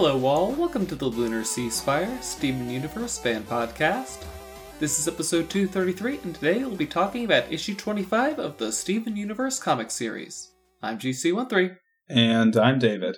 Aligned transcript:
Hello, 0.00 0.24
all. 0.26 0.52
Welcome 0.52 0.86
to 0.86 0.94
the 0.94 1.06
Lunar 1.08 1.42
Sea 1.42 1.68
Spire 1.68 2.22
Steven 2.22 2.70
Universe 2.70 3.18
fan 3.18 3.42
podcast. 3.42 4.24
This 4.78 5.00
is 5.00 5.08
episode 5.08 5.50
233, 5.50 6.20
and 6.22 6.32
today 6.32 6.58
we'll 6.60 6.76
be 6.76 6.86
talking 6.86 7.24
about 7.24 7.52
issue 7.52 7.74
25 7.74 8.38
of 8.38 8.58
the 8.58 8.70
Steven 8.70 9.16
Universe 9.16 9.58
comic 9.58 9.90
series. 9.90 10.52
I'm 10.84 11.00
GC13. 11.00 11.74
And 12.08 12.56
I'm 12.56 12.78
David. 12.78 13.16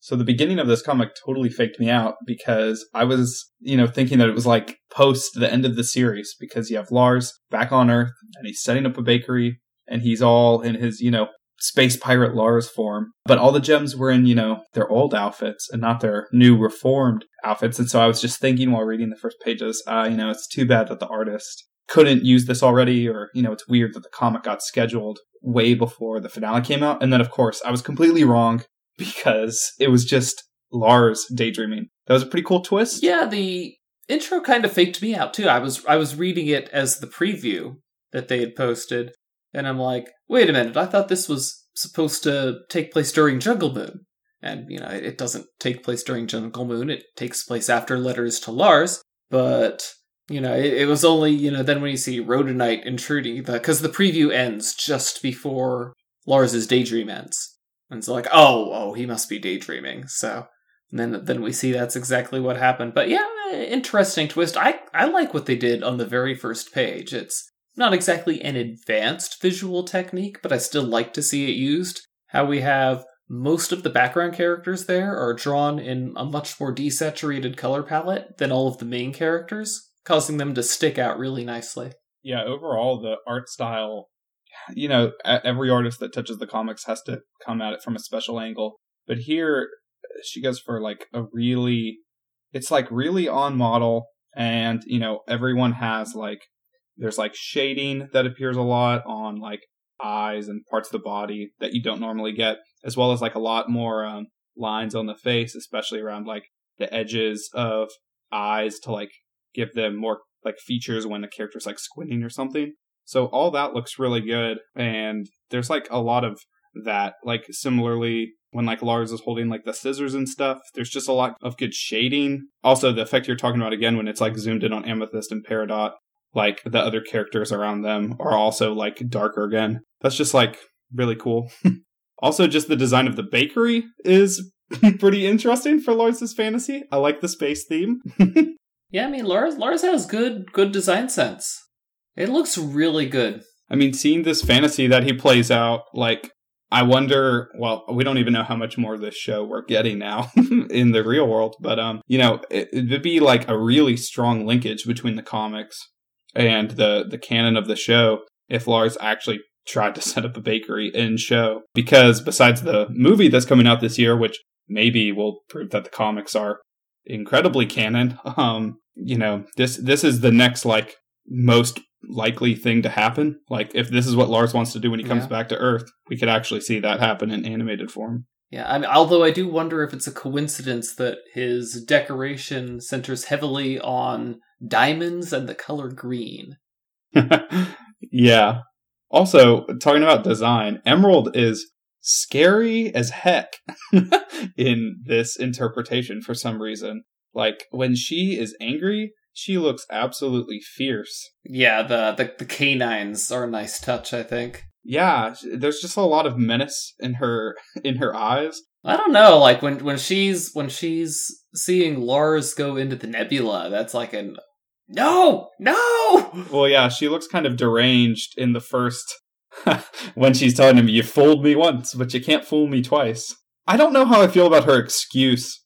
So 0.00 0.14
the 0.14 0.22
beginning 0.22 0.58
of 0.58 0.66
this 0.66 0.82
comic 0.82 1.12
totally 1.24 1.48
faked 1.48 1.80
me 1.80 1.88
out 1.88 2.16
because 2.26 2.86
I 2.92 3.04
was, 3.04 3.50
you 3.58 3.78
know, 3.78 3.86
thinking 3.86 4.18
that 4.18 4.28
it 4.28 4.34
was 4.34 4.46
like 4.46 4.76
post 4.92 5.30
the 5.36 5.50
end 5.50 5.64
of 5.64 5.74
the 5.74 5.84
series 5.84 6.36
because 6.38 6.68
you 6.68 6.76
have 6.76 6.90
Lars 6.90 7.32
back 7.50 7.72
on 7.72 7.90
Earth 7.90 8.12
and 8.36 8.46
he's 8.46 8.62
setting 8.62 8.84
up 8.84 8.98
a 8.98 9.02
bakery 9.02 9.58
and 9.88 10.02
he's 10.02 10.20
all 10.20 10.60
in 10.60 10.74
his, 10.74 11.00
you 11.00 11.10
know, 11.10 11.28
space 11.60 11.96
pirate 11.96 12.34
Lars 12.34 12.68
form. 12.68 13.12
But 13.24 13.38
all 13.38 13.52
the 13.52 13.60
gems 13.60 13.96
were 13.96 14.10
in, 14.10 14.26
you 14.26 14.34
know, 14.34 14.62
their 14.74 14.88
old 14.88 15.14
outfits 15.14 15.68
and 15.70 15.80
not 15.80 16.00
their 16.00 16.28
new 16.32 16.56
reformed 16.56 17.24
outfits. 17.44 17.78
And 17.78 17.88
so 17.88 18.00
I 18.00 18.06
was 18.06 18.20
just 18.20 18.40
thinking 18.40 18.72
while 18.72 18.82
reading 18.82 19.10
the 19.10 19.16
first 19.16 19.36
pages, 19.44 19.82
uh, 19.86 20.08
you 20.10 20.16
know, 20.16 20.30
it's 20.30 20.46
too 20.46 20.66
bad 20.66 20.88
that 20.88 21.00
the 21.00 21.08
artist 21.08 21.66
couldn't 21.88 22.24
use 22.24 22.46
this 22.46 22.62
already, 22.62 23.08
or, 23.08 23.30
you 23.34 23.42
know, 23.42 23.52
it's 23.52 23.68
weird 23.68 23.94
that 23.94 24.02
the 24.02 24.08
comic 24.10 24.44
got 24.44 24.62
scheduled 24.62 25.18
way 25.42 25.74
before 25.74 26.20
the 26.20 26.28
finale 26.28 26.62
came 26.62 26.82
out. 26.82 27.02
And 27.02 27.12
then, 27.12 27.20
of 27.20 27.30
course, 27.30 27.60
I 27.64 27.70
was 27.70 27.82
completely 27.82 28.24
wrong 28.24 28.62
because 28.98 29.72
it 29.78 29.88
was 29.88 30.04
just 30.04 30.44
Lars 30.72 31.26
daydreaming. 31.34 31.88
That 32.06 32.14
was 32.14 32.22
a 32.22 32.26
pretty 32.26 32.44
cool 32.44 32.60
twist. 32.60 33.02
Yeah, 33.02 33.26
the 33.26 33.74
intro 34.08 34.40
kind 34.40 34.64
of 34.64 34.72
faked 34.72 35.00
me 35.02 35.14
out 35.14 35.34
too. 35.34 35.48
I 35.48 35.58
was 35.58 35.84
I 35.86 35.96
was 35.96 36.16
reading 36.16 36.46
it 36.48 36.68
as 36.70 36.98
the 36.98 37.06
preview 37.06 37.76
that 38.12 38.28
they 38.28 38.40
had 38.40 38.56
posted, 38.56 39.12
and 39.52 39.66
I'm 39.66 39.78
like, 39.78 40.10
wait 40.28 40.48
a 40.48 40.52
minute, 40.52 40.76
I 40.76 40.86
thought 40.86 41.08
this 41.08 41.28
was 41.28 41.66
supposed 41.74 42.22
to 42.24 42.60
take 42.68 42.92
place 42.92 43.12
during 43.12 43.40
Jungle 43.40 43.72
Moon. 43.72 44.06
And, 44.42 44.70
you 44.70 44.78
know, 44.78 44.88
it 44.88 45.18
doesn't 45.18 45.46
take 45.58 45.82
place 45.82 46.02
during 46.02 46.26
Jungle 46.26 46.64
Moon, 46.64 46.90
it 46.90 47.04
takes 47.16 47.44
place 47.44 47.68
after 47.68 47.98
Letters 47.98 48.40
to 48.40 48.50
Lars. 48.50 49.02
But, 49.30 49.92
you 50.28 50.40
know, 50.40 50.54
it, 50.54 50.72
it 50.72 50.86
was 50.86 51.04
only, 51.04 51.32
you 51.32 51.50
know, 51.50 51.62
then 51.62 51.80
when 51.82 51.90
you 51.90 51.96
see 51.96 52.24
Rhodonite 52.24 52.84
intruding, 52.84 53.42
because 53.42 53.80
the, 53.80 53.88
the 53.88 53.94
preview 53.94 54.32
ends 54.32 54.74
just 54.74 55.22
before 55.22 55.94
Lars's 56.26 56.66
daydream 56.66 57.10
ends. 57.10 57.58
And 57.90 57.98
it's 57.98 58.08
like, 58.08 58.28
oh, 58.32 58.70
oh, 58.72 58.92
he 58.94 59.04
must 59.04 59.28
be 59.28 59.38
daydreaming. 59.38 60.06
So 60.06 60.46
then 60.92 61.24
then 61.24 61.42
we 61.42 61.52
see 61.52 61.72
that's 61.72 61.96
exactly 61.96 62.40
what 62.40 62.56
happened. 62.56 62.94
But 62.94 63.08
yeah, 63.08 63.26
interesting 63.52 64.28
twist. 64.28 64.56
I 64.56 64.80
I 64.94 65.06
like 65.06 65.34
what 65.34 65.46
they 65.46 65.56
did 65.56 65.82
on 65.82 65.98
the 65.98 66.06
very 66.06 66.34
first 66.34 66.72
page. 66.72 67.12
It's 67.12 67.50
not 67.76 67.94
exactly 67.94 68.40
an 68.42 68.56
advanced 68.56 69.40
visual 69.40 69.84
technique, 69.84 70.38
but 70.42 70.52
I 70.52 70.58
still 70.58 70.84
like 70.84 71.12
to 71.14 71.22
see 71.22 71.50
it 71.50 71.56
used. 71.56 72.06
How 72.28 72.44
we 72.44 72.60
have 72.60 73.04
most 73.28 73.70
of 73.70 73.82
the 73.82 73.90
background 73.90 74.34
characters 74.34 74.86
there 74.86 75.16
are 75.16 75.34
drawn 75.34 75.78
in 75.78 76.12
a 76.16 76.24
much 76.24 76.58
more 76.60 76.74
desaturated 76.74 77.56
color 77.56 77.82
palette 77.82 78.38
than 78.38 78.50
all 78.50 78.66
of 78.66 78.78
the 78.78 78.84
main 78.84 79.12
characters, 79.12 79.90
causing 80.04 80.36
them 80.36 80.54
to 80.54 80.62
stick 80.62 80.98
out 80.98 81.18
really 81.18 81.44
nicely. 81.44 81.92
Yeah, 82.22 82.42
overall, 82.44 83.00
the 83.00 83.16
art 83.26 83.48
style, 83.48 84.08
you 84.74 84.88
know, 84.88 85.12
every 85.24 85.70
artist 85.70 86.00
that 86.00 86.12
touches 86.12 86.38
the 86.38 86.46
comics 86.46 86.84
has 86.84 87.02
to 87.02 87.20
come 87.44 87.62
at 87.62 87.72
it 87.72 87.82
from 87.82 87.96
a 87.96 88.00
special 88.00 88.40
angle. 88.40 88.80
But 89.06 89.18
here, 89.18 89.68
she 90.24 90.42
goes 90.42 90.58
for 90.58 90.80
like 90.80 91.06
a 91.14 91.22
really, 91.32 91.98
it's 92.52 92.70
like 92.70 92.90
really 92.90 93.28
on 93.28 93.56
model, 93.56 94.06
and, 94.34 94.82
you 94.86 94.98
know, 94.98 95.20
everyone 95.28 95.72
has 95.72 96.14
like 96.14 96.40
there's 97.00 97.18
like 97.18 97.34
shading 97.34 98.08
that 98.12 98.26
appears 98.26 98.56
a 98.56 98.62
lot 98.62 99.02
on 99.06 99.40
like 99.40 99.62
eyes 100.02 100.48
and 100.48 100.64
parts 100.70 100.88
of 100.88 100.92
the 100.92 100.98
body 100.98 101.50
that 101.58 101.72
you 101.72 101.82
don't 101.82 102.00
normally 102.00 102.32
get, 102.32 102.58
as 102.84 102.96
well 102.96 103.10
as 103.12 103.20
like 103.20 103.34
a 103.34 103.40
lot 103.40 103.68
more 103.68 104.04
um, 104.04 104.26
lines 104.56 104.94
on 104.94 105.06
the 105.06 105.14
face, 105.14 105.54
especially 105.54 106.00
around 106.00 106.26
like 106.26 106.44
the 106.78 106.92
edges 106.94 107.50
of 107.54 107.88
eyes 108.30 108.78
to 108.80 108.92
like 108.92 109.10
give 109.54 109.72
them 109.72 109.96
more 109.96 110.20
like 110.44 110.58
features 110.58 111.06
when 111.06 111.22
the 111.22 111.28
character's 111.28 111.66
like 111.66 111.78
squinting 111.78 112.22
or 112.22 112.30
something. 112.30 112.72
So 113.04 113.26
all 113.26 113.50
that 113.50 113.72
looks 113.72 113.98
really 113.98 114.20
good, 114.20 114.58
and 114.76 115.26
there's 115.50 115.70
like 115.70 115.88
a 115.90 116.00
lot 116.00 116.24
of 116.24 116.38
that. 116.84 117.14
Like 117.24 117.46
similarly, 117.50 118.32
when 118.50 118.66
like 118.66 118.82
Lars 118.82 119.10
is 119.10 119.22
holding 119.22 119.48
like 119.48 119.64
the 119.64 119.72
scissors 119.72 120.14
and 120.14 120.28
stuff, 120.28 120.58
there's 120.74 120.90
just 120.90 121.08
a 121.08 121.14
lot 121.14 121.34
of 121.42 121.56
good 121.56 121.74
shading. 121.74 122.48
Also, 122.62 122.92
the 122.92 123.02
effect 123.02 123.26
you're 123.26 123.36
talking 123.36 123.60
about 123.60 123.72
again 123.72 123.96
when 123.96 124.06
it's 124.06 124.20
like 124.20 124.36
zoomed 124.36 124.64
in 124.64 124.72
on 124.72 124.84
Amethyst 124.84 125.32
and 125.32 125.44
Peridot 125.44 125.92
like 126.34 126.62
the 126.64 126.78
other 126.78 127.00
characters 127.00 127.52
around 127.52 127.82
them 127.82 128.16
are 128.20 128.36
also 128.36 128.72
like 128.72 129.08
darker 129.08 129.44
again. 129.44 129.80
That's 130.00 130.16
just 130.16 130.34
like 130.34 130.58
really 130.94 131.16
cool. 131.16 131.50
also, 132.18 132.46
just 132.46 132.68
the 132.68 132.76
design 132.76 133.06
of 133.06 133.16
the 133.16 133.22
bakery 133.22 133.84
is 134.04 134.52
pretty 134.98 135.26
interesting 135.26 135.80
for 135.80 135.94
Lars's 135.94 136.34
fantasy. 136.34 136.84
I 136.92 136.96
like 136.96 137.20
the 137.20 137.28
space 137.28 137.64
theme. 137.64 138.00
yeah, 138.90 139.06
I 139.06 139.10
mean 139.10 139.24
Lars 139.24 139.56
Lars 139.56 139.82
has 139.82 140.06
good 140.06 140.52
good 140.52 140.72
design 140.72 141.08
sense. 141.08 141.58
It 142.16 142.28
looks 142.28 142.58
really 142.58 143.06
good. 143.06 143.42
I 143.70 143.76
mean, 143.76 143.92
seeing 143.92 144.24
this 144.24 144.42
fantasy 144.42 144.88
that 144.88 145.04
he 145.04 145.12
plays 145.12 145.50
out, 145.50 145.82
like 145.94 146.32
I 146.72 146.82
wonder, 146.82 147.50
well, 147.56 147.84
we 147.92 148.04
don't 148.04 148.18
even 148.18 148.32
know 148.32 148.42
how 148.42 148.56
much 148.56 148.78
more 148.78 148.94
of 148.94 149.00
this 149.00 149.16
show 149.16 149.44
we're 149.44 149.64
getting 149.64 149.98
now 149.98 150.30
in 150.70 150.92
the 150.92 151.02
real 151.04 151.28
world, 151.28 151.56
but 151.60 151.78
um, 151.78 152.00
you 152.06 152.18
know, 152.18 152.40
it, 152.50 152.68
it'd 152.72 153.02
be 153.02 153.20
like 153.20 153.48
a 153.48 153.58
really 153.58 153.96
strong 153.96 154.46
linkage 154.46 154.84
between 154.84 155.16
the 155.16 155.22
comics 155.22 155.88
and 156.34 156.72
the 156.72 157.04
the 157.08 157.18
canon 157.18 157.56
of 157.56 157.66
the 157.66 157.76
show 157.76 158.20
if 158.48 158.66
Lars 158.66 158.96
actually 159.00 159.40
tried 159.66 159.94
to 159.94 160.00
set 160.10 160.24
up 160.24 160.36
a 160.36 160.40
bakery 160.40 160.90
in 160.94 161.16
show. 161.16 161.62
Because 161.74 162.20
besides 162.20 162.62
the 162.62 162.88
movie 162.90 163.28
that's 163.28 163.46
coming 163.46 163.66
out 163.66 163.80
this 163.80 163.98
year 163.98 164.16
which 164.16 164.38
maybe 164.68 165.12
will 165.12 165.40
prove 165.48 165.70
that 165.70 165.84
the 165.84 165.90
comics 165.90 166.36
are 166.36 166.60
incredibly 167.06 167.66
canon 167.66 168.18
um 168.36 168.78
you 168.94 169.16
know 169.16 169.44
this 169.56 169.76
this 169.78 170.04
is 170.04 170.20
the 170.20 170.30
next 170.30 170.64
like 170.64 170.96
most 171.26 171.80
likely 172.08 172.54
thing 172.54 172.82
to 172.82 172.88
happen. 172.88 173.38
Like 173.48 173.72
if 173.74 173.90
this 173.90 174.06
is 174.06 174.16
what 174.16 174.30
Lars 174.30 174.54
wants 174.54 174.72
to 174.72 174.80
do 174.80 174.90
when 174.90 175.00
he 175.00 175.06
comes 175.06 175.24
yeah. 175.24 175.28
back 175.28 175.48
to 175.48 175.56
earth 175.56 175.90
we 176.08 176.16
could 176.16 176.28
actually 176.28 176.60
see 176.60 176.80
that 176.80 177.00
happen 177.00 177.30
in 177.30 177.44
animated 177.44 177.90
form 177.90 178.26
yeah, 178.50 178.70
I 178.70 178.78
mean, 178.78 178.90
although 178.90 179.22
I 179.22 179.30
do 179.30 179.46
wonder 179.48 179.84
if 179.84 179.92
it's 179.92 180.08
a 180.08 180.12
coincidence 180.12 180.94
that 180.96 181.18
his 181.34 181.84
decoration 181.84 182.80
centers 182.80 183.26
heavily 183.26 183.78
on 183.78 184.40
diamonds 184.66 185.32
and 185.32 185.48
the 185.48 185.54
color 185.54 185.88
green. 185.88 186.56
yeah. 188.10 188.62
Also, 189.08 189.66
talking 189.80 190.02
about 190.02 190.24
design, 190.24 190.82
Emerald 190.84 191.36
is 191.36 191.70
scary 192.00 192.92
as 192.92 193.10
heck 193.10 193.52
in 194.56 194.96
this 195.04 195.36
interpretation 195.36 196.20
for 196.20 196.34
some 196.34 196.60
reason. 196.60 197.04
Like 197.32 197.66
when 197.70 197.94
she 197.94 198.36
is 198.36 198.56
angry, 198.60 199.12
she 199.32 199.58
looks 199.58 199.86
absolutely 199.92 200.58
fierce. 200.60 201.30
Yeah, 201.44 201.82
the, 201.82 202.14
the 202.16 202.34
the 202.38 202.44
canines 202.44 203.30
are 203.30 203.44
a 203.44 203.50
nice 203.50 203.80
touch, 203.80 204.12
I 204.12 204.24
think 204.24 204.64
yeah, 204.82 205.34
there's 205.56 205.80
just 205.80 205.96
a 205.96 206.02
lot 206.02 206.26
of 206.26 206.38
menace 206.38 206.94
in 206.98 207.14
her 207.14 207.56
in 207.84 207.96
her 207.96 208.14
eyes. 208.14 208.62
I 208.84 208.96
don't 208.96 209.12
know, 209.12 209.38
like 209.38 209.62
when 209.62 209.84
when 209.84 209.98
she's 209.98 210.50
when 210.52 210.68
she's 210.68 211.42
seeing 211.54 212.00
Lars 212.00 212.54
go 212.54 212.76
into 212.76 212.96
the 212.96 213.06
nebula, 213.06 213.68
that's 213.70 213.94
like 213.94 214.12
an 214.12 214.36
no, 214.88 215.50
no. 215.58 215.76
Well, 216.52 216.68
yeah, 216.68 216.88
she 216.88 217.08
looks 217.08 217.26
kind 217.26 217.46
of 217.46 217.56
deranged 217.56 218.34
in 218.36 218.52
the 218.52 218.60
first 218.60 219.14
when 220.14 220.34
she's 220.34 220.54
telling 220.54 220.76
him, 220.76 220.88
"You 220.88 221.02
fooled 221.02 221.44
me 221.44 221.54
once, 221.54 221.94
but 221.94 222.12
you 222.14 222.20
can't 222.20 222.44
fool 222.44 222.66
me 222.66 222.82
twice." 222.82 223.34
I 223.66 223.76
don't 223.76 223.92
know 223.92 224.04
how 224.04 224.20
I 224.20 224.28
feel 224.28 224.46
about 224.46 224.64
her 224.64 224.78
excuse 224.78 225.62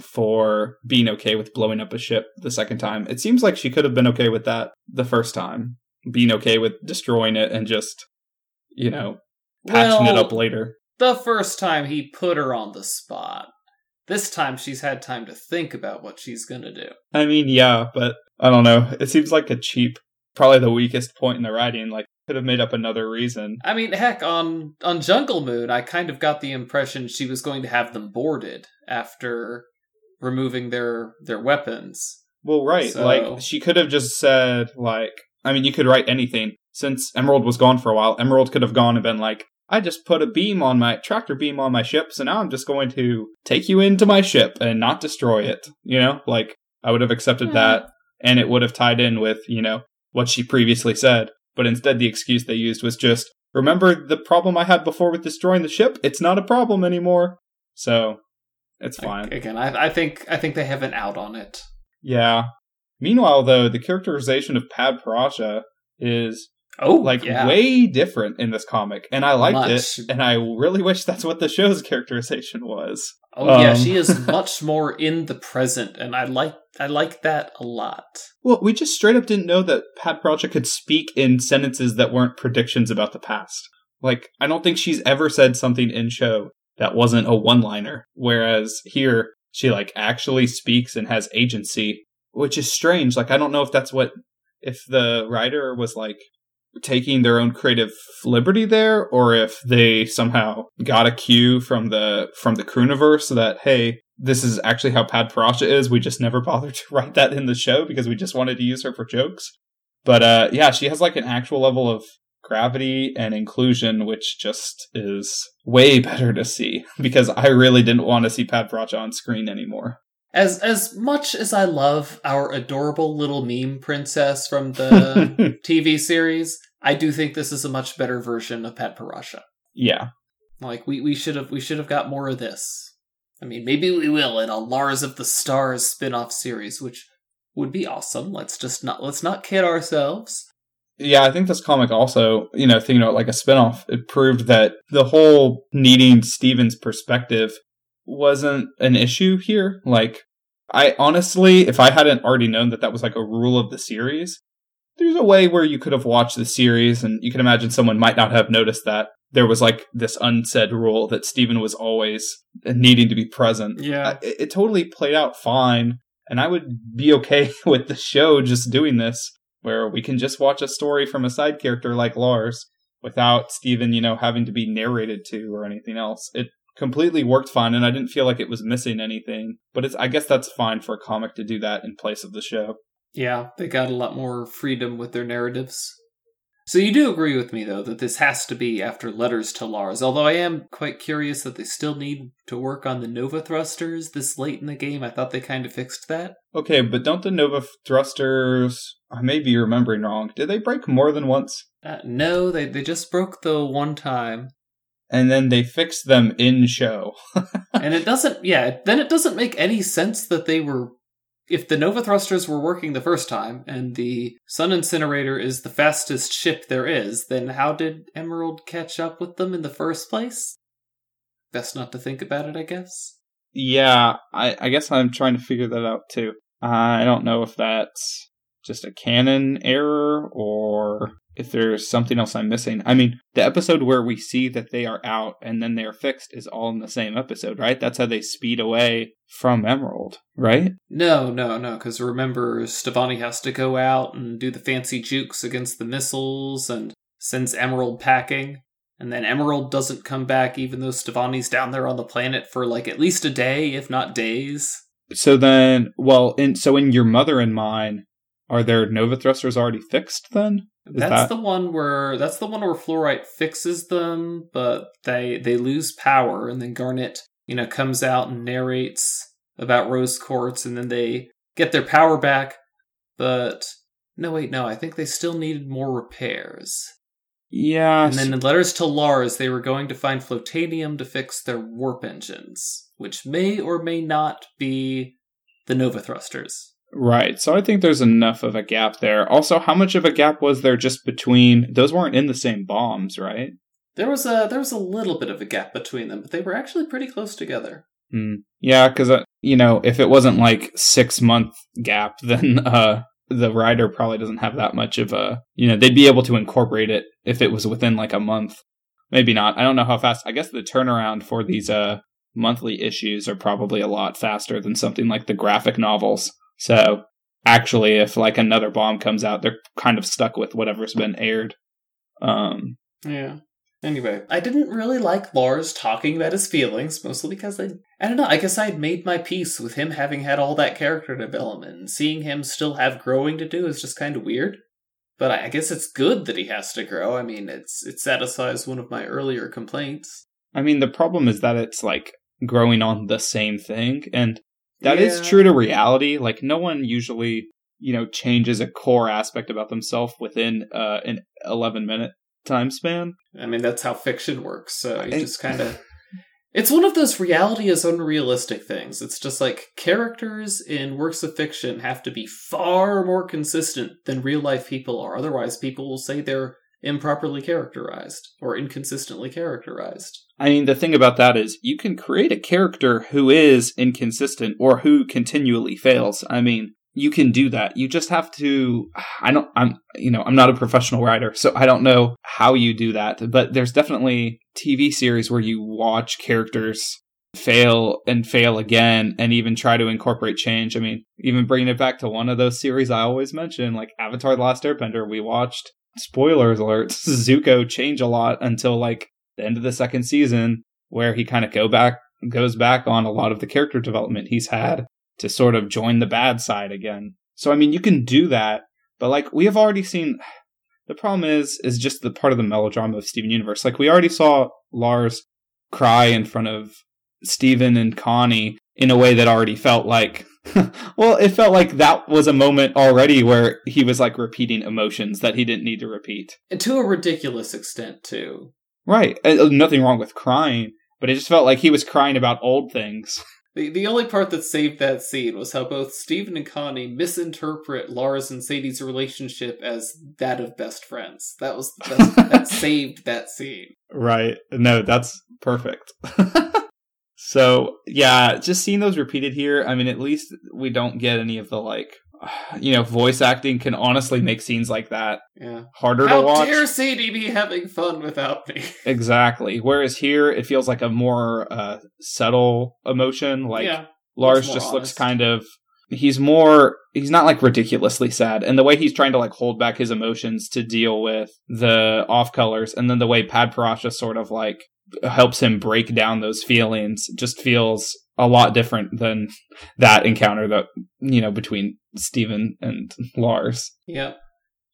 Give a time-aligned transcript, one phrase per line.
[0.00, 3.06] for being okay with blowing up a ship the second time.
[3.08, 5.78] It seems like she could have been okay with that the first time,
[6.10, 8.04] being okay with destroying it and just
[8.76, 9.18] you know,
[9.66, 10.76] patching well, it up later.
[10.98, 13.48] The first time he put her on the spot.
[14.06, 16.88] This time she's had time to think about what she's gonna do.
[17.12, 18.94] I mean, yeah, but I don't know.
[19.00, 19.98] It seems like a cheap,
[20.36, 21.90] probably the weakest point in the writing.
[21.90, 23.58] Like, could have made up another reason.
[23.64, 27.42] I mean, heck, on on Jungle Moon, I kind of got the impression she was
[27.42, 29.64] going to have them boarded after
[30.20, 32.24] removing their their weapons.
[32.42, 32.90] Well, right.
[32.90, 33.04] So...
[33.04, 35.12] Like she could have just said like
[35.44, 38.60] I mean, you could write anything since Emerald was gone for a while, Emerald could
[38.60, 41.72] have gone and been like, I just put a beam on my tractor beam on
[41.72, 45.00] my ship, so now I'm just going to take you into my ship and not
[45.00, 45.66] destroy it.
[45.84, 47.54] You know, like I would have accepted hmm.
[47.54, 47.86] that
[48.20, 51.30] and it would have tied in with, you know, what she previously said.
[51.54, 55.22] But instead, the excuse they used was just, remember the problem I had before with
[55.22, 55.98] destroying the ship?
[56.04, 57.38] It's not a problem anymore.
[57.72, 58.18] So,
[58.80, 59.32] It's fine.
[59.32, 61.62] Again, I, I think I think they have an out on it.
[62.02, 62.48] Yeah.
[63.00, 65.62] Meanwhile, though, the characterization of Padparadscha
[65.98, 67.46] is Oh, like yeah.
[67.46, 69.98] way different in this comic, and I liked Much.
[69.98, 73.14] it, and I really wish that's what the show's characterization was.
[73.34, 77.22] Oh yeah, Um, she is much more in the present, and I like I like
[77.22, 78.04] that a lot.
[78.42, 82.36] Well, we just straight up didn't know that Padparadscha could speak in sentences that weren't
[82.36, 83.68] predictions about the past.
[84.02, 88.06] Like, I don't think she's ever said something in show that wasn't a one-liner.
[88.14, 93.16] Whereas here, she like actually speaks and has agency, which is strange.
[93.16, 94.12] Like, I don't know if that's what
[94.60, 96.18] if the writer was like
[96.82, 97.92] taking their own creative
[98.24, 103.58] liberty there, or if they somehow got a cue from the from the Crewniverse that
[103.62, 105.90] hey, this is actually how Padparadscha is.
[105.90, 108.64] We just never bothered to write that in the show because we just wanted to
[108.64, 109.52] use her for jokes.
[110.04, 112.04] But uh, yeah, she has like an actual level of
[112.46, 118.24] gravity and inclusion, which just is way better to see because I really didn't want
[118.24, 119.98] to see Pad Paracha on screen anymore.
[120.32, 126.58] As as much as I love our adorable little meme princess from the TV series,
[126.86, 129.42] I do think this is a much better version of Padparadscha.
[129.74, 130.10] yeah,
[130.60, 132.94] Like we, we should have we should have got more of this.
[133.42, 137.04] I mean, maybe we will in a Lars of the Stars spin-off series, which
[137.56, 138.32] would be awesome.
[138.32, 140.46] Let's just not let's not kid ourselves.
[140.98, 144.46] Yeah, I think this comic also, you know, thinking about like a spinoff, it proved
[144.46, 147.52] that the whole needing Steven's perspective
[148.06, 149.82] wasn't an issue here.
[149.84, 150.22] Like,
[150.72, 153.78] I honestly, if I hadn't already known that that was like a rule of the
[153.78, 154.40] series,
[154.98, 157.98] there's a way where you could have watched the series and you can imagine someone
[157.98, 162.44] might not have noticed that there was like this unsaid rule that Steven was always
[162.64, 163.80] needing to be present.
[163.82, 164.18] Yeah.
[164.22, 165.98] It, it totally played out fine.
[166.28, 169.32] And I would be okay with the show just doing this
[169.62, 172.66] where we can just watch a story from a side character like Lars
[173.02, 176.30] without Steven, you know, having to be narrated to or anything else.
[176.34, 179.56] It completely worked fine and I didn't feel like it was missing anything.
[179.74, 182.32] But it's I guess that's fine for a comic to do that in place of
[182.32, 182.76] the show.
[183.14, 185.94] Yeah, they got a lot more freedom with their narratives.
[186.66, 189.64] So you do agree with me though that this has to be after Letters to
[189.64, 193.40] Lars, although I am quite curious that they still need to work on the Nova
[193.40, 195.04] thrusters this late in the game.
[195.04, 196.34] I thought they kind of fixed that.
[196.56, 200.32] Okay, but don't the Nova thrusters I may be remembering wrong.
[200.34, 201.68] Did they break more than once?
[201.84, 204.48] Uh, no, they they just broke the one time.
[205.08, 207.12] And then they fixed them in show.
[207.72, 210.90] and it doesn't yeah, then it doesn't make any sense that they were
[211.48, 215.68] if the Nova thrusters were working the first time and the Sun Incinerator is the
[215.68, 220.10] fastest ship there is, then how did Emerald catch up with them in the first
[220.10, 220.58] place?
[221.52, 223.18] Best not to think about it, I guess.
[223.52, 226.32] Yeah, I, I guess I'm trying to figure that out too.
[226.60, 228.30] I don't know if that's
[228.66, 232.82] just a canon error or if there's something else I'm missing.
[232.86, 235.92] I mean, the episode where we see that they are out and then they are
[235.92, 237.78] fixed is all in the same episode, right?
[237.78, 240.72] That's how they speed away from Emerald, right?
[240.88, 245.44] No, no, no, because remember, Stevonnie has to go out and do the fancy jukes
[245.44, 248.62] against the missiles and sends Emerald packing.
[248.98, 252.64] And then Emerald doesn't come back, even though Stevonnie's down there on the planet for
[252.64, 254.82] like at least a day, if not days.
[255.12, 258.04] So then, well, in so in your mother and mine,
[258.48, 260.68] are their Nova thrusters already fixed then?
[260.86, 265.38] Is that's that- the one where that's the one where Fluorite fixes them, but they
[265.38, 270.64] they lose power, and then Garnet, you know, comes out and narrates about rose quartz,
[270.64, 272.56] and then they get their power back.
[273.16, 273.64] But
[274.16, 276.86] no, wait, no, I think they still needed more repairs.
[277.50, 278.06] Yeah.
[278.06, 281.58] And then in letters to Lars, they were going to find Flotanium to fix their
[281.58, 285.16] warp engines, which may or may not be
[285.66, 286.74] the Nova thrusters.
[286.98, 287.38] Right.
[287.38, 289.30] So I think there's enough of a gap there.
[289.30, 292.64] Also, how much of a gap was there just between those weren't in the same
[292.64, 293.50] bombs, right?
[293.96, 296.40] There was a there was a little bit of a gap between them, but they
[296.40, 297.84] were actually pretty close together.
[298.10, 298.36] Hmm.
[298.60, 303.52] Yeah, because uh, you know, if it wasn't like six month gap, then uh, the
[303.52, 305.42] writer probably doesn't have that much of a.
[305.54, 308.56] You know, they'd be able to incorporate it if it was within like a month.
[309.10, 309.58] Maybe not.
[309.58, 310.26] I don't know how fast.
[310.26, 312.00] I guess the turnaround for these uh
[312.34, 316.32] monthly issues are probably a lot faster than something like the graphic novels.
[316.56, 317.04] So
[317.44, 321.54] actually, if like another bomb comes out, they're kind of stuck with whatever's been aired.
[322.20, 322.76] Um.
[323.04, 323.38] Yeah.
[323.82, 327.70] Anyway, I didn't really like Lars talking about his feelings, mostly because I
[328.00, 330.54] I don't know, I guess I had made my peace with him having had all
[330.56, 334.24] that character development, and seeing him still have growing to do is just kind of
[334.24, 334.56] weird.
[335.18, 337.16] But I I guess it's good that he has to grow.
[337.16, 340.26] I mean, it's it satisfies one of my earlier complaints.
[340.54, 344.40] I mean, the problem is that it's like growing on the same thing, and
[344.80, 345.24] that is Yeah.
[345.28, 346.18] true to reality.
[346.18, 347.46] Like, no one usually,
[347.78, 352.12] you know, changes a core aspect about themselves within uh, an 11 minute
[352.44, 353.14] time span.
[353.38, 354.78] I mean, that's how fiction works.
[354.80, 355.80] So you I- just kind of
[356.54, 359.02] It's one of those reality is unrealistic things.
[359.02, 364.22] It's just like characters in works of fiction have to be far more consistent than
[364.22, 365.18] real life people are.
[365.18, 366.56] Otherwise, people will say they're
[366.86, 370.24] improperly characterized or inconsistently characterized.
[370.38, 374.56] I mean, the thing about that is you can create a character who is inconsistent
[374.60, 376.24] or who continually fails.
[376.30, 377.76] I mean, you can do that.
[377.76, 378.90] You just have to
[379.20, 382.54] I don't I'm you know, I'm not a professional writer, so I don't know how
[382.54, 387.02] you do that, but there's definitely TV series where you watch characters
[387.34, 390.76] fail and fail again and even try to incorporate change.
[390.76, 393.90] I mean, even bringing it back to one of those series I always mention, like
[393.98, 399.44] Avatar The Last Airbender, we watched spoilers alert, Zuko change a lot until like the
[399.44, 401.98] end of the second season where he kind of go back
[402.28, 404.86] goes back on a lot of the character development he's had
[405.18, 407.14] to sort of join the bad side again.
[407.34, 408.62] So I mean, you can do that,
[408.98, 410.18] but like we have already seen
[410.86, 413.64] the problem is is just the part of the melodrama of Steven Universe.
[413.64, 415.24] Like we already saw Lars
[415.72, 416.72] cry in front of
[417.24, 420.26] Steven and Connie in a way that already felt like
[420.96, 425.20] well, it felt like that was a moment already where he was like repeating emotions
[425.20, 426.38] that he didn't need to repeat.
[426.50, 428.52] And to a ridiculous extent too.
[428.86, 429.18] Right.
[429.24, 432.72] Uh, nothing wrong with crying, but it just felt like he was crying about old
[432.72, 433.22] things.
[433.56, 437.88] The, the only part that saved that scene was how both Steven and Connie misinterpret
[437.88, 441.34] Lars and Sadie's relationship as that of best friends.
[441.40, 443.68] That was that saved that scene.
[443.90, 444.36] Right.
[444.52, 445.94] No, that's perfect.
[447.16, 449.64] So yeah, just seeing those repeated here.
[449.66, 451.96] I mean, at least we don't get any of the like
[452.60, 455.64] you know, voice acting can honestly make scenes like that yeah.
[455.74, 456.38] harder How to watch.
[456.38, 458.62] How dare Sadie be having fun without me?
[458.84, 459.58] exactly.
[459.58, 463.44] Whereas here, it feels like a more uh, subtle emotion.
[463.44, 464.72] Like yeah, Lars just honest.
[464.72, 465.46] looks kind of.
[465.88, 466.78] He's more.
[466.94, 469.92] He's not like ridiculously sad, and the way he's trying to like hold back his
[469.92, 474.64] emotions to deal with the off colors, and then the way Padparadscha sort of like
[475.02, 479.28] helps him break down those feelings, just feels a lot different than
[479.78, 480.66] that encounter that
[481.00, 483.72] you know between Steven and Lars.
[483.86, 484.14] Yeah.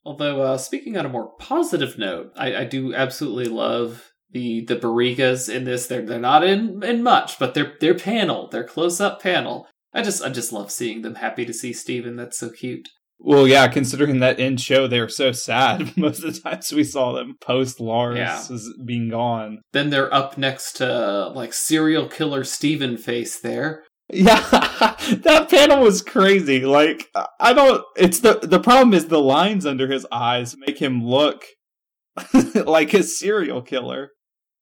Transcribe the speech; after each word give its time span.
Although 0.05 0.43
uh, 0.43 0.59
speaking 0.59 0.97
on 0.97 1.07
a 1.07 1.11
more 1.11 1.33
positive 1.39 1.97
note, 1.97 2.33
I, 2.37 2.57
I 2.57 2.65
do 2.65 2.95
absolutely 2.95 3.47
love 3.47 4.11
the 4.31 4.65
the 4.65 4.77
Barrigas 4.77 5.53
in 5.53 5.65
this. 5.65 5.87
They're 5.87 6.05
they're 6.05 6.19
not 6.19 6.45
in 6.45 6.83
in 6.83 7.03
much, 7.03 7.39
but 7.39 7.55
they're 7.55 7.75
they're 7.81 7.95
panel, 7.95 8.49
they're 8.49 8.65
close 8.65 9.01
up 9.01 9.23
panel. 9.23 9.67
I 9.95 10.03
just 10.03 10.23
I 10.23 10.31
just 10.31 10.53
love 10.53 10.71
seeing 10.71 11.03
them 11.03 11.17
happy 11.17 11.45
to 11.45 11.53
see 11.53 11.73
Steven. 11.73 12.17
That's 12.17 12.39
so 12.39 12.51
cute. 12.51 12.89
Well, 13.25 13.47
yeah, 13.47 13.69
considering 13.69 14.19
that 14.19 14.41
in 14.41 14.57
show 14.57 14.89
they 14.89 15.01
were 15.01 15.09
so 15.09 15.31
sad 15.31 15.97
most 15.97 16.25
of 16.25 16.35
the 16.35 16.41
times 16.41 16.73
we 16.73 16.85
saw 16.85 17.13
them 17.13 17.37
post 17.41 17.81
Lars 17.81 18.19
yeah. 18.19 18.45
being 18.85 19.09
gone. 19.11 19.63
Then 19.73 19.91
they're 19.91 20.13
up 20.13 20.37
next 20.37 20.75
to 20.75 21.29
like 21.29 21.55
serial 21.55 22.09
killer 22.09 22.43
Steven 22.45 22.97
face 22.97 23.39
there. 23.39 23.85
Yeah, 24.13 24.41
that 25.23 25.47
panel 25.49 25.83
was 25.83 26.03
crazy. 26.03 26.65
Like 26.65 27.09
I 27.39 27.53
don't 27.53 27.85
it's 27.97 28.21
the 28.21 28.41
the 28.43 28.61
problem 28.61 28.93
is 28.93 29.07
the 29.07 29.21
lines 29.21 29.65
under 29.65 29.87
his 29.87 30.07
eyes 30.11 30.57
make 30.67 30.79
him 30.79 31.05
look 31.05 31.45
like 32.55 32.93
a 32.93 33.03
serial 33.03 33.63
killer 33.63 34.11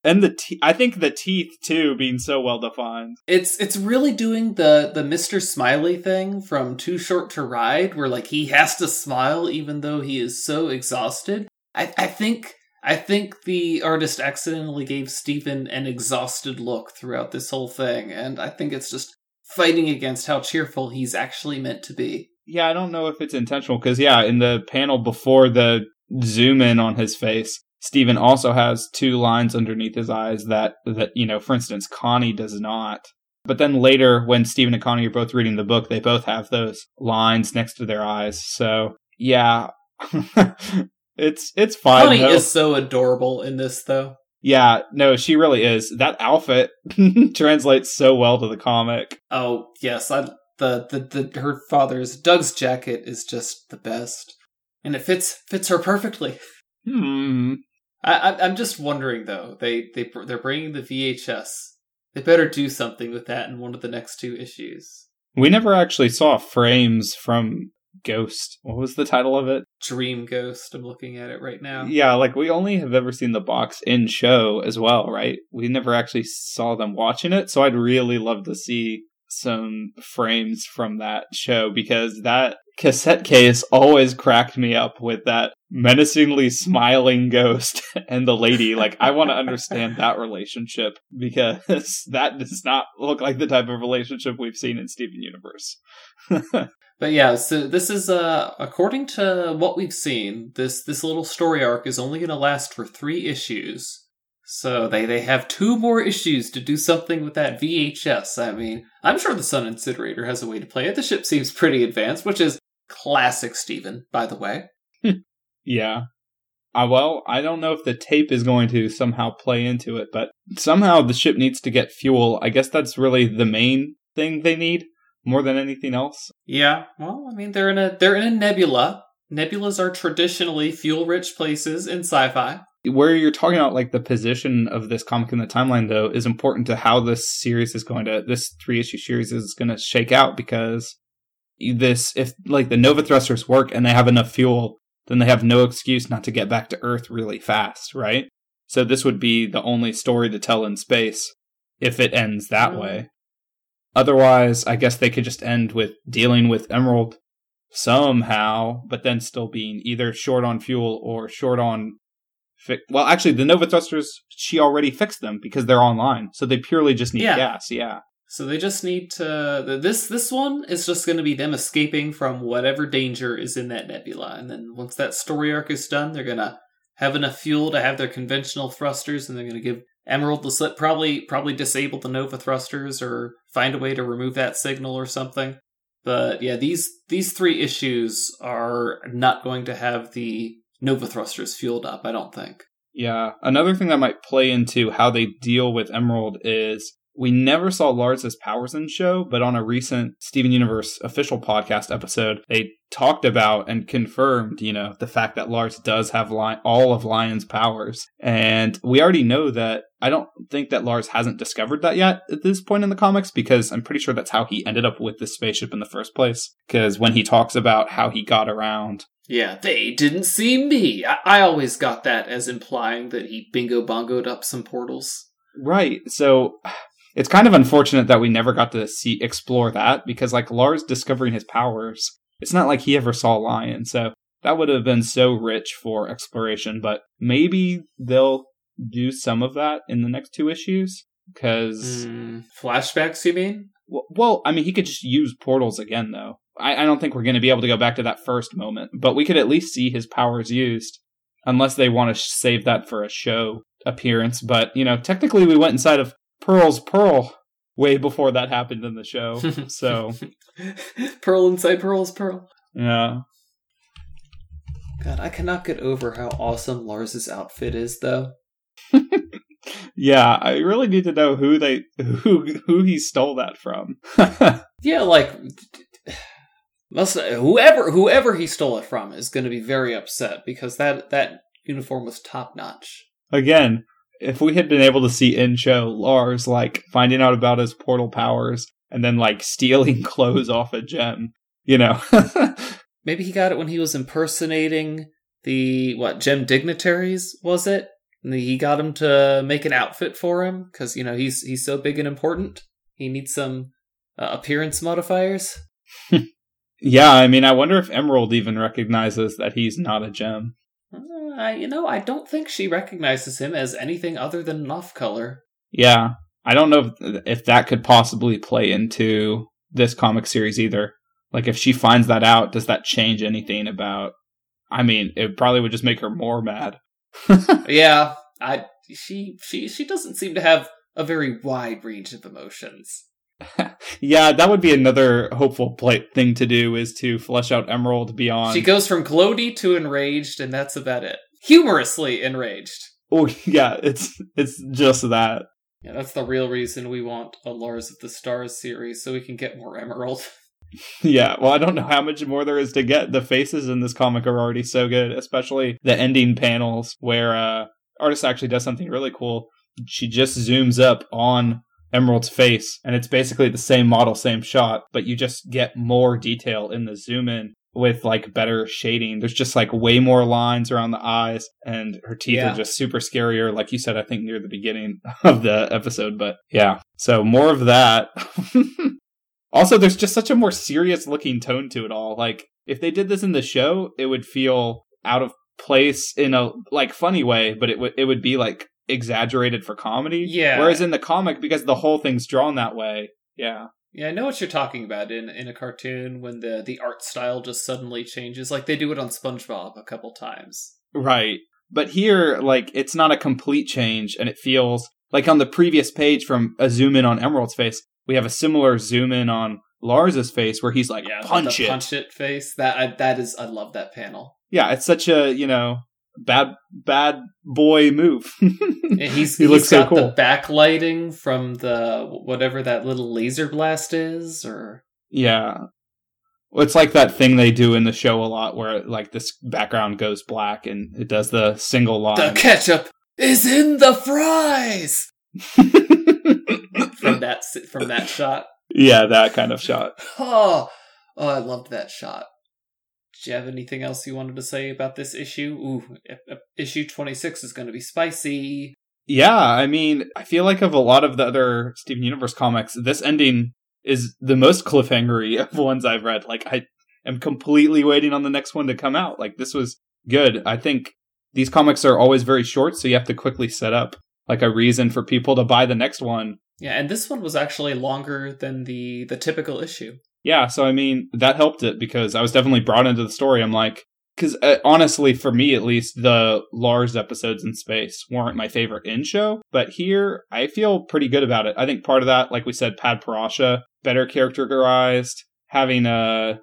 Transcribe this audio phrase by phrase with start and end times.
[0.02, 3.18] and the te- I think the teeth too being so well defined.
[3.26, 5.42] It's it's really doing the the Mr.
[5.42, 10.00] Smiley thing from Too Short to Ride, where like he has to smile even though
[10.00, 11.48] he is so exhausted.
[11.74, 17.50] I I think I think the artist accidentally gave Steven an exhausted look throughout this
[17.50, 19.14] whole thing, and I think it's just
[19.54, 22.30] fighting against how cheerful he's actually meant to be.
[22.46, 25.84] Yeah, I don't know if it's intentional because yeah, in the panel before the
[26.22, 31.10] zoom in on his face, Steven also has two lines underneath his eyes that that
[31.14, 33.00] you know, for instance, Connie does not.
[33.44, 36.50] But then later, when Steven and Connie are both reading the book, they both have
[36.50, 38.44] those lines next to their eyes.
[38.44, 39.68] So yeah,
[41.16, 42.06] it's it's fine.
[42.06, 42.30] Connie though.
[42.30, 44.16] is so adorable in this, though.
[44.42, 45.94] Yeah, no, she really is.
[45.98, 46.70] That outfit
[47.34, 49.18] translates so well to the comic.
[49.30, 54.34] Oh yes, I, the, the the her father's Doug's jacket is just the best,
[54.82, 56.38] and it fits fits her perfectly.
[56.86, 57.54] Hmm.
[58.02, 59.56] I, I'm just wondering though.
[59.60, 61.48] They they they're bringing the VHS.
[62.14, 65.08] They better do something with that in one of the next two issues.
[65.36, 67.70] We never actually saw frames from
[68.04, 68.58] Ghost.
[68.62, 69.64] What was the title of it?
[69.82, 70.74] Dream Ghost.
[70.74, 71.84] I'm looking at it right now.
[71.84, 75.38] Yeah, like we only have ever seen the box in show as well, right?
[75.52, 80.64] We never actually saw them watching it, so I'd really love to see some frames
[80.64, 87.28] from that show because that cassette case always cracked me up with that menacingly smiling
[87.28, 88.74] ghost and the lady.
[88.74, 93.68] Like, I want to understand that relationship because that does not look like the type
[93.68, 95.78] of relationship we've seen in Steven Universe.
[96.98, 101.64] but yeah, so this is uh according to what we've seen, this this little story
[101.64, 104.06] arc is only going to last for 3 issues.
[104.52, 108.36] So they, they have two more issues to do something with that VHS.
[108.36, 110.96] I mean, I'm sure the Sun Incinerator has a way to play it.
[110.96, 112.58] The ship seems pretty advanced, which is
[112.88, 114.64] classic Steven, by the way.
[115.70, 116.02] Yeah.
[116.74, 120.08] Uh, well, I don't know if the tape is going to somehow play into it,
[120.12, 122.38] but somehow the ship needs to get fuel.
[122.42, 124.86] I guess that's really the main thing they need
[125.24, 126.30] more than anything else.
[126.44, 126.84] Yeah.
[126.98, 129.04] Well, I mean, they're in a they're in a nebula.
[129.32, 132.60] Nebulas are traditionally fuel-rich places in sci-fi.
[132.84, 136.26] where you're talking about like the position of this comic in the timeline though is
[136.26, 139.78] important to how this series is going to this three issue series is going to
[139.78, 140.96] shake out because
[141.76, 144.79] this if like the nova thrusters work and they have enough fuel
[145.10, 148.28] then they have no excuse not to get back to earth really fast right
[148.66, 151.34] so this would be the only story to tell in space
[151.80, 152.80] if it ends that Mm.
[152.80, 153.08] way
[153.96, 157.16] otherwise i guess they could just end with dealing with emerald
[157.72, 161.92] somehow but then still being either short on fuel or short on
[162.56, 166.58] fi- well actually the nova thrusters she already fixed them because they're online so they
[166.58, 167.36] purely just need Yeah.
[167.36, 168.00] gas yeah
[168.30, 169.80] So they just need to.
[169.82, 173.66] This this one is just going to be them escaping from whatever danger is in
[173.68, 176.60] that nebula, and then once that story arc is done, they're gonna
[176.94, 180.76] have enough fuel to have their conventional thrusters, and they're gonna give Emerald the slip.
[180.76, 185.06] Probably probably disable the Nova thrusters or find a way to remove that signal or
[185.06, 185.56] something.
[186.04, 191.84] But yeah, these these three issues are not going to have the Nova thrusters fueled
[191.84, 192.02] up.
[192.04, 192.62] I don't think.
[192.94, 193.32] Yeah.
[193.42, 197.90] Another thing that might play into how they deal with Emerald is we never saw
[197.90, 203.26] Lars's powers in show, but on a recent Steven Universe official podcast episode, they talked
[203.26, 207.44] about and confirmed, you know, the fact that Lars does have Lion- all of Lion's
[207.44, 208.06] powers.
[208.20, 212.42] And we already know that I don't think that Lars hasn't discovered that yet at
[212.42, 215.18] this point in the comics because I'm pretty sure that's how he ended up with
[215.18, 216.54] this spaceship in the first place.
[216.66, 221.04] Because when he talks about how he got around Yeah, they didn't see me.
[221.04, 225.26] I, I always got that as implying that he bingo bongoed up some portals.
[225.62, 226.00] Right.
[226.06, 226.60] So
[227.14, 230.82] it's kind of unfortunate that we never got to see explore that because like Lars
[230.82, 233.84] discovering his powers, it's not like he ever saw Lion.
[233.84, 234.12] So
[234.42, 238.44] that would have been so rich for exploration, but maybe they'll
[238.88, 243.70] do some of that in the next two issues because Mm, flashbacks, you mean?
[243.86, 246.38] well, well, I mean, he could just use portals again, though.
[246.58, 248.56] I, I don't think we're going to be able to go back to that first
[248.56, 250.98] moment, but we could at least see his powers used,
[251.44, 254.40] unless they want to save that for a show appearance.
[254.40, 257.34] But, you know, technically we went inside of Pearl's Pearl
[257.76, 259.38] way before that happened in the show.
[259.68, 260.12] so,
[261.22, 262.48] Pearl inside Pearl's Pearl.
[262.74, 263.20] yeah.
[265.02, 268.32] God, I cannot get over how awesome Lars's outfit is, though.
[270.02, 273.96] Yeah, I really need to know who they who who he stole that from.
[274.82, 275.30] Yeah, like
[276.90, 281.10] must whoever whoever he stole it from is going to be very upset because that
[281.10, 283.04] that uniform was top notch.
[283.30, 283.84] Again,
[284.20, 287.74] if we had been able to see in show Lars like finding out about his
[287.74, 291.32] portal powers and then like stealing clothes off a gem,
[291.64, 292.00] you know.
[293.04, 295.06] Maybe he got it when he was impersonating
[295.44, 297.88] the what gem dignitaries was it?
[298.22, 301.64] And he got him to make an outfit for him because you know he's he's
[301.64, 302.62] so big and important.
[302.94, 303.70] He needs some
[304.18, 305.58] uh, appearance modifiers.
[306.82, 310.56] yeah, I mean, I wonder if Emerald even recognizes that he's not a gem.
[311.40, 314.70] Uh, I, you know, I don't think she recognizes him as anything other than an
[314.70, 315.44] off color.
[315.70, 316.10] Yeah,
[316.44, 320.94] I don't know if, if that could possibly play into this comic series either.
[321.32, 324.12] Like, if she finds that out, does that change anything about?
[324.70, 326.78] I mean, it probably would just make her more mad.
[327.68, 333.04] yeah, I she she she doesn't seem to have a very wide range of emotions.
[334.00, 338.14] yeah, that would be another hopeful play- thing to do is to flesh out Emerald
[338.14, 338.54] beyond.
[338.54, 341.16] She goes from gloaty to enraged, and that's about it.
[341.42, 342.82] Humorously enraged.
[343.10, 345.42] oh yeah, it's it's just that.
[345.82, 349.20] Yeah, that's the real reason we want a Lars of the Stars series, so we
[349.22, 350.22] can get more Emerald.
[351.02, 353.10] Yeah, well, I don't know how much more there is to get.
[353.10, 357.64] The faces in this comic are already so good, especially the ending panels where uh
[357.98, 359.48] artist actually does something really cool.
[359.86, 364.84] She just zooms up on Emerald's face, and it's basically the same model, same shot,
[364.92, 369.20] but you just get more detail in the zoom in with like better shading.
[369.20, 372.52] There's just like way more lines around the eyes, and her teeth Yeah.
[372.52, 376.18] are just super scarier, like you said, I think near the beginning of the episode.
[376.18, 378.08] But yeah, so more of that.
[379.52, 382.16] also, there's just such a more serious looking tone to it all.
[382.16, 386.34] Like, if they did this in the show, it would feel out of place in
[386.34, 390.24] a like funny way, but it would it would be like exaggerated for comedy.
[390.28, 390.58] Yeah.
[390.58, 393.66] Whereas in the comic, because the whole thing's drawn that way, yeah.
[393.92, 397.02] Yeah, I know what you're talking about in in a cartoon when the the art
[397.02, 400.76] style just suddenly changes, like they do it on SpongeBob a couple times.
[400.94, 401.38] Right.
[401.72, 405.90] But here, like, it's not a complete change, and it feels like on the previous
[405.90, 409.60] page from a zoom in on Emerald's face, we have a similar zoom in on
[409.82, 411.68] Lars's face where he's like, Yeah, punch it.
[411.68, 412.54] punch it face.
[412.56, 414.36] That I, that is, I love that panel.
[414.50, 415.78] Yeah, it's such a, you know,
[416.18, 418.32] bad, bad boy move.
[418.90, 419.96] And he's he he's looks so got cool.
[419.98, 425.58] the backlighting from the whatever that little laser blast is, or Yeah.
[426.52, 429.98] It's like that thing they do in the show a lot where like this background
[429.98, 432.16] goes black and it does the single line.
[432.16, 435.06] The ketchup is in the fries.
[437.00, 438.46] from that from that shot.
[438.74, 439.92] Yeah, that kind of shot.
[440.18, 440.68] Oh,
[441.16, 442.24] oh, I loved that shot.
[443.22, 445.56] Do you have anything else you wanted to say about this issue?
[445.60, 445.96] Ooh,
[446.56, 448.74] issue 26 is going to be spicy.
[449.06, 452.74] Yeah, I mean, I feel like of a lot of the other Steven Universe comics,
[452.82, 453.52] this ending
[453.84, 456.24] is the most cliffhangery of ones I've read.
[456.26, 456.62] Like, I
[457.04, 459.18] am completely waiting on the next one to come out.
[459.18, 460.42] Like, this was good.
[460.46, 460.92] I think
[461.32, 463.96] these comics are always very short, so you have to quickly set up
[464.28, 466.38] like a reason for people to buy the next one.
[466.60, 469.96] Yeah, and this one was actually longer than the the typical issue.
[470.22, 473.42] Yeah, so I mean that helped it because I was definitely brought into the story.
[473.42, 473.84] I'm like,
[474.16, 478.84] because uh, honestly, for me at least, the Lars episodes in space weren't my favorite
[478.84, 481.54] in show, but here I feel pretty good about it.
[481.56, 486.34] I think part of that, like we said, Padparadscha better characterized, having a uh,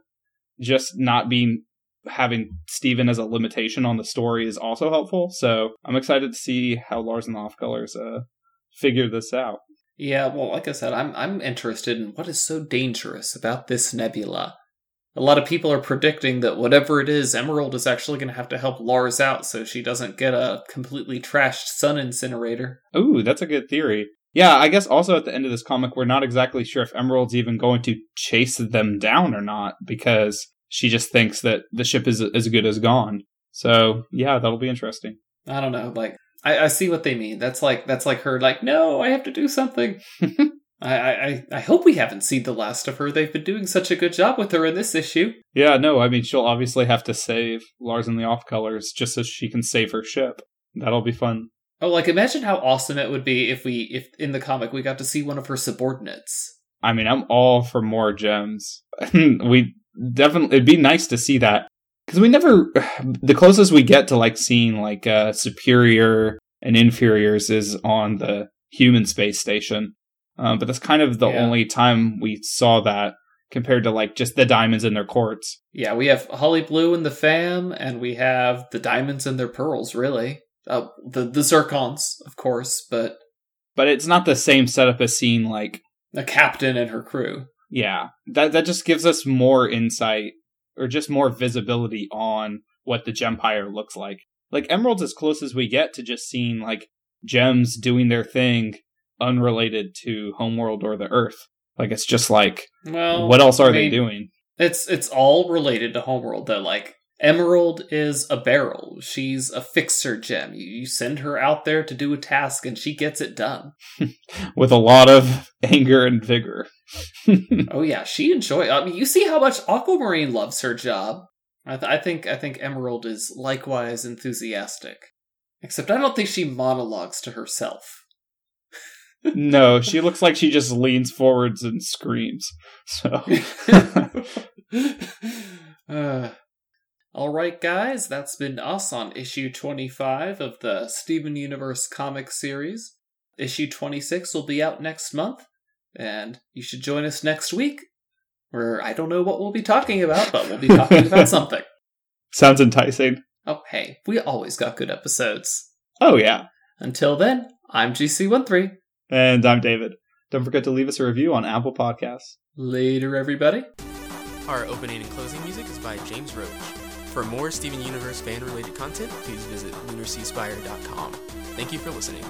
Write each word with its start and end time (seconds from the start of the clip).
just 0.60 0.94
not 0.96 1.30
being 1.30 1.64
having 2.08 2.50
Steven 2.68 3.10
as 3.10 3.18
a 3.18 3.26
limitation 3.26 3.86
on 3.86 3.98
the 3.98 4.04
story 4.04 4.48
is 4.48 4.58
also 4.58 4.90
helpful. 4.90 5.30
So 5.30 5.72
I'm 5.86 5.96
excited 5.96 6.32
to 6.32 6.38
see 6.38 6.78
how 6.78 7.02
Lars 7.02 7.28
and 7.28 7.36
the 7.36 7.40
Off 7.40 7.58
Colors 7.58 7.96
uh, 7.96 8.22
figure 8.74 9.10
this 9.10 9.34
out. 9.34 9.60
Yeah, 9.98 10.28
well, 10.28 10.52
like 10.52 10.68
I 10.68 10.74
said, 10.74 10.94
I'm 10.94 11.14
I'm 11.16 11.42
interested 11.42 11.98
in 11.98 12.10
what 12.10 12.28
is 12.28 12.44
so 12.44 12.64
dangerous 12.64 13.36
about 13.36 13.68
this 13.68 13.94
nebula. 13.94 14.56
A 15.16 15.22
lot 15.22 15.40
of 15.40 15.48
people 15.48 15.72
are 15.72 15.82
predicting 15.82 16.42
that 16.42 16.58
whatever 16.58 17.02
it 17.02 17.10
is, 17.10 17.34
Emerald 17.34 17.74
is 17.74 17.88
actually 17.88 18.20
going 18.20 18.28
to 18.28 18.36
have 18.36 18.50
to 18.50 18.58
help 18.60 18.80
Lars 18.80 19.20
out 19.20 19.48
so 19.48 19.64
she 19.64 19.82
doesn't 19.82 20.18
get 20.18 20.36
a 20.36 20.62
completely 20.70 21.20
trashed 21.20 21.66
sun 21.66 21.98
incinerator. 21.98 22.82
Ooh, 22.96 23.24
that's 23.24 23.42
a 23.42 23.48
good 23.48 23.68
theory. 23.68 24.10
Yeah, 24.34 24.56
I 24.56 24.68
guess 24.68 24.86
also 24.86 25.18
at 25.18 25.26
the 25.26 25.34
end 25.34 25.46
of 25.46 25.52
this 25.52 25.64
comic, 25.64 25.96
we're 25.96 26.06
not 26.06 26.22
exactly 26.22 26.64
sure 26.64 26.84
if 26.84 26.96
Emerald's 26.96 27.36
even 27.36 27.58
going 27.58 27.82
to 27.84 27.96
chase 28.16 28.58
them 28.58 29.00
down 29.00 29.34
or 29.34 29.42
not 29.42 29.74
because 29.84 30.46
she 30.70 30.90
just 30.90 31.12
thinks 31.12 31.42
that 31.42 31.62
the 31.72 31.84
ship 31.84 32.08
is 32.08 32.22
as 32.22 32.48
good 32.48 32.68
as 32.68 32.78
gone. 32.78 33.24
So 33.52 34.04
yeah, 34.12 34.38
that'll 34.38 34.60
be 34.60 34.70
interesting. 34.70 35.18
I 35.48 35.62
don't 35.62 35.72
know. 35.72 35.92
Like 35.96 36.16
I, 36.48 36.64
I 36.64 36.68
see 36.68 36.88
what 36.88 37.04
they 37.04 37.14
mean. 37.14 37.40
That's 37.40 37.62
like 37.62 37.86
that's 37.86 38.06
like 38.06 38.22
her 38.22 38.40
like, 38.40 38.64
no, 38.64 39.02
I 39.02 39.10
have 39.10 39.24
to 39.24 39.32
do 39.32 39.50
something. 39.50 40.00
I, 40.82 40.96
I 40.96 41.44
I 41.52 41.60
hope 41.60 41.84
we 41.84 41.96
haven't 41.96 42.22
seen 42.22 42.44
the 42.44 42.54
last 42.54 42.88
of 42.88 42.98
her. 42.98 43.12
They've 43.12 43.32
been 43.32 43.44
doing 43.44 43.68
such 43.68 43.92
a 43.92 43.98
good 43.98 44.14
job 44.14 44.38
with 44.38 44.54
her 44.54 44.66
in 44.66 44.76
this 44.76 44.96
issue. 44.96 45.34
Yeah, 45.54 45.76
no, 45.76 46.00
I 46.00 46.08
mean 46.08 46.24
she'll 46.24 46.46
obviously 46.46 46.86
have 46.86 47.04
to 47.06 47.14
save 47.14 47.66
Lars 47.82 48.08
and 48.08 48.18
the 48.18 48.24
Off 48.24 48.46
Colors 48.46 48.94
just 48.96 49.14
so 49.14 49.24
she 49.24 49.50
can 49.50 49.62
save 49.62 49.92
her 49.92 50.04
ship. 50.04 50.42
That'll 50.74 51.02
be 51.02 51.12
fun. 51.12 51.50
Oh, 51.82 51.90
like 51.90 52.08
imagine 52.08 52.44
how 52.44 52.58
awesome 52.58 52.98
it 52.98 53.12
would 53.12 53.26
be 53.26 53.50
if 53.50 53.66
we 53.66 53.90
if 53.92 54.08
in 54.18 54.32
the 54.32 54.40
comic 54.40 54.72
we 54.72 54.82
got 54.82 55.00
to 55.00 55.04
see 55.04 55.24
one 55.24 55.38
of 55.38 55.48
her 55.48 55.58
subordinates. 55.58 56.60
I 56.82 56.94
mean, 56.94 57.08
I'm 57.08 57.26
all 57.28 57.62
for 57.62 57.82
more 57.82 58.14
gems. 58.14 58.84
we 59.14 59.76
definitely 60.14 60.58
it'd 60.58 60.66
be 60.66 60.78
nice 60.78 61.08
to 61.08 61.18
see 61.18 61.40
that 61.40 61.68
because 62.08 62.20
we 62.20 62.30
never 62.30 62.72
the 63.22 63.36
closest 63.36 63.72
we 63.72 63.84
get 63.84 64.08
to 64.08 64.18
like 64.18 64.38
seeing 64.38 64.82
like 64.82 65.06
uh 65.06 65.32
superior 65.34 66.40
and 66.62 66.76
inferiors 66.76 67.52
is 67.52 67.76
on 67.84 68.18
the 68.18 68.48
human 68.70 69.06
space 69.06 69.40
station. 69.40 69.94
Um, 70.40 70.60
but 70.60 70.66
that's 70.66 70.80
kind 70.80 71.02
of 71.02 71.20
the 71.20 71.30
yeah. 71.30 71.44
only 71.44 71.66
time 71.66 72.20
we 72.20 72.40
saw 72.42 72.82
that 72.82 73.14
compared 73.52 73.84
to 73.84 73.92
like 73.92 74.16
just 74.16 74.36
the 74.36 74.46
diamonds 74.46 74.84
in 74.84 74.94
their 74.94 75.06
quartz 75.06 75.62
yeah 75.72 75.94
we 75.94 76.08
have 76.08 76.28
holly 76.28 76.62
blue 76.62 76.94
in 76.94 77.04
the 77.04 77.12
fam 77.12 77.72
and 77.72 78.02
we 78.02 78.16
have 78.16 78.66
the 78.72 78.80
diamonds 78.80 79.26
in 79.26 79.38
their 79.38 79.48
pearls 79.48 79.96
really. 79.96 80.42
Uh, 80.68 80.88
the 81.06 81.22
the 81.22 81.40
zircons 81.40 82.18
of 82.26 82.36
course 82.36 82.86
but 82.92 83.18
but 83.78 83.88
it's 83.88 84.08
not 84.08 84.26
the 84.26 84.36
same 84.36 84.68
setup 84.68 85.00
as 85.00 85.18
seeing 85.18 85.46
like 85.46 85.82
a 86.16 86.24
captain 86.24 86.76
and 86.76 86.90
her 86.90 87.04
crew. 87.04 87.46
Yeah, 87.70 88.10
that 88.34 88.52
that 88.52 88.66
just 88.66 88.86
gives 88.86 89.06
us 89.06 89.26
more 89.26 89.70
insight 89.70 90.34
or 90.78 90.88
just 90.88 91.10
more 91.10 91.30
visibility 91.30 92.08
on 92.12 92.62
what 92.84 93.06
the 93.06 93.12
Gempire 93.12 93.74
looks 93.74 93.96
like. 93.96 94.22
Like 94.52 94.68
Emerald's 94.70 95.02
as 95.02 95.14
close 95.14 95.42
as 95.44 95.54
we 95.54 95.68
get 95.68 95.94
to 95.94 96.04
just 96.04 96.30
seeing 96.30 96.60
like 96.60 96.88
gems 97.26 97.78
doing 97.78 98.08
their 98.08 98.24
thing 98.24 98.76
unrelated 99.20 99.96
to 100.04 100.34
Homeworld 100.38 100.84
or 100.84 100.96
the 100.98 101.12
Earth. 101.12 101.48
Like 101.78 101.92
it's 101.92 102.06
just 102.06 102.30
like 102.30 102.68
well, 102.86 103.28
what 103.28 103.42
else 103.42 103.60
are 103.60 103.70
I 103.70 103.72
mean, 103.72 103.82
they 103.82 103.90
doing? 103.90 104.30
It's 104.58 104.88
it's 104.88 105.10
all 105.10 105.50
related 105.50 105.94
to 105.94 106.02
Homeworld 106.02 106.48
though. 106.48 106.62
Like 106.62 106.96
Emerald 107.20 107.84
is 107.90 108.28
a 108.30 108.38
beryl. 108.38 108.98
She's 109.02 109.50
a 109.50 109.62
fixer 109.62 110.20
gem. 110.20 110.54
You, 110.54 110.66
you 110.66 110.86
send 110.86 111.20
her 111.20 111.38
out 111.38 111.66
there 111.66 111.84
to 111.84 111.96
do 111.96 112.14
a 112.14 112.18
task 112.18 112.66
and 112.66 112.78
she 112.78 112.96
gets 112.96 113.22
it 113.22 113.36
done. 113.36 113.74
With 114.56 114.72
a 114.72 114.78
lot 114.78 115.10
of 115.10 115.52
anger 115.64 116.06
and 116.06 116.24
vigor. 116.24 116.68
oh 117.72 117.82
yeah, 117.82 118.04
she 118.04 118.32
enjoys. 118.32 118.70
I 118.70 118.86
mean, 118.86 118.96
you 118.96 119.06
see 119.06 119.26
how 119.26 119.40
much 119.40 119.60
Aquamarine 119.68 120.32
loves 120.32 120.62
her 120.62 120.74
job. 120.74 121.24
I, 121.66 121.78
th- 121.78 121.92
I 121.92 121.98
think 121.98 122.28
I 122.28 122.38
think 122.38 122.60
Emerald 122.62 123.06
is 123.06 123.34
likewise 123.36 124.06
enthusiastic. 124.06 124.98
Except 125.62 125.90
I 125.92 125.98
don't 125.98 126.16
think 126.16 126.30
she 126.30 126.46
monologues 126.46 127.20
to 127.22 127.32
herself. 127.32 128.04
no, 129.24 129.82
she 129.82 130.02
looks 130.02 130.22
like 130.22 130.36
she 130.36 130.52
just 130.52 130.72
leans 130.72 131.12
forwards 131.12 131.64
and 131.64 131.82
screams. 131.84 132.50
So 132.86 133.24
uh, 135.90 136.30
all 137.18 137.30
right, 137.30 137.60
guys, 137.60 138.08
that's 138.08 138.36
been 138.36 138.60
us 138.60 138.94
on 138.94 139.12
issue 139.14 139.52
25 139.52 140.40
of 140.40 140.60
the 140.60 140.88
Steven 140.88 141.36
Universe 141.36 141.88
comic 141.88 142.30
series. 142.30 142.96
Issue 143.40 143.68
26 143.68 144.36
will 144.36 144.46
be 144.46 144.62
out 144.62 144.84
next 144.84 145.16
month, 145.16 145.44
and 145.96 146.40
you 146.54 146.62
should 146.62 146.84
join 146.84 147.06
us 147.06 147.24
next 147.24 147.52
week, 147.52 147.82
where 148.52 148.84
I 148.84 148.94
don't 148.94 149.10
know 149.10 149.24
what 149.24 149.40
we'll 149.40 149.52
be 149.52 149.64
talking 149.64 150.04
about, 150.04 150.32
but 150.32 150.48
we'll 150.48 150.60
be 150.60 150.68
talking 150.68 151.08
about 151.08 151.28
something. 151.28 151.64
Sounds 152.32 152.62
enticing. 152.62 153.24
Oh, 153.48 153.64
hey, 153.72 153.98
we 154.06 154.20
always 154.20 154.56
got 154.56 154.78
good 154.78 154.92
episodes. 154.92 155.72
Oh, 156.00 156.18
yeah. 156.18 156.50
Until 156.80 157.16
then, 157.16 157.48
I'm 157.72 157.94
GC13. 157.94 158.74
And 159.10 159.44
I'm 159.44 159.60
David. 159.60 159.94
Don't 160.30 160.46
forget 160.46 160.64
to 160.66 160.72
leave 160.72 160.88
us 160.88 161.00
a 161.00 161.06
review 161.08 161.34
on 161.34 161.46
Apple 161.46 161.74
Podcasts. 161.74 162.36
Later, 162.56 163.16
everybody. 163.16 163.64
Our 164.48 164.66
opening 164.66 165.02
and 165.02 165.10
closing 165.10 165.44
music 165.44 165.66
is 165.66 165.80
by 165.80 165.98
James 166.06 166.36
Roach. 166.36 166.87
For 167.18 167.24
more 167.24 167.50
Steven 167.50 167.82
Universe 167.82 168.22
fan 168.22 168.46
related 168.46 168.76
content, 168.76 169.10
please 169.24 169.44
visit 169.46 169.72
lunarseaspire.com. 169.88 171.12
Thank 171.56 171.72
you 171.72 171.80
for 171.80 171.90
listening. 171.90 172.24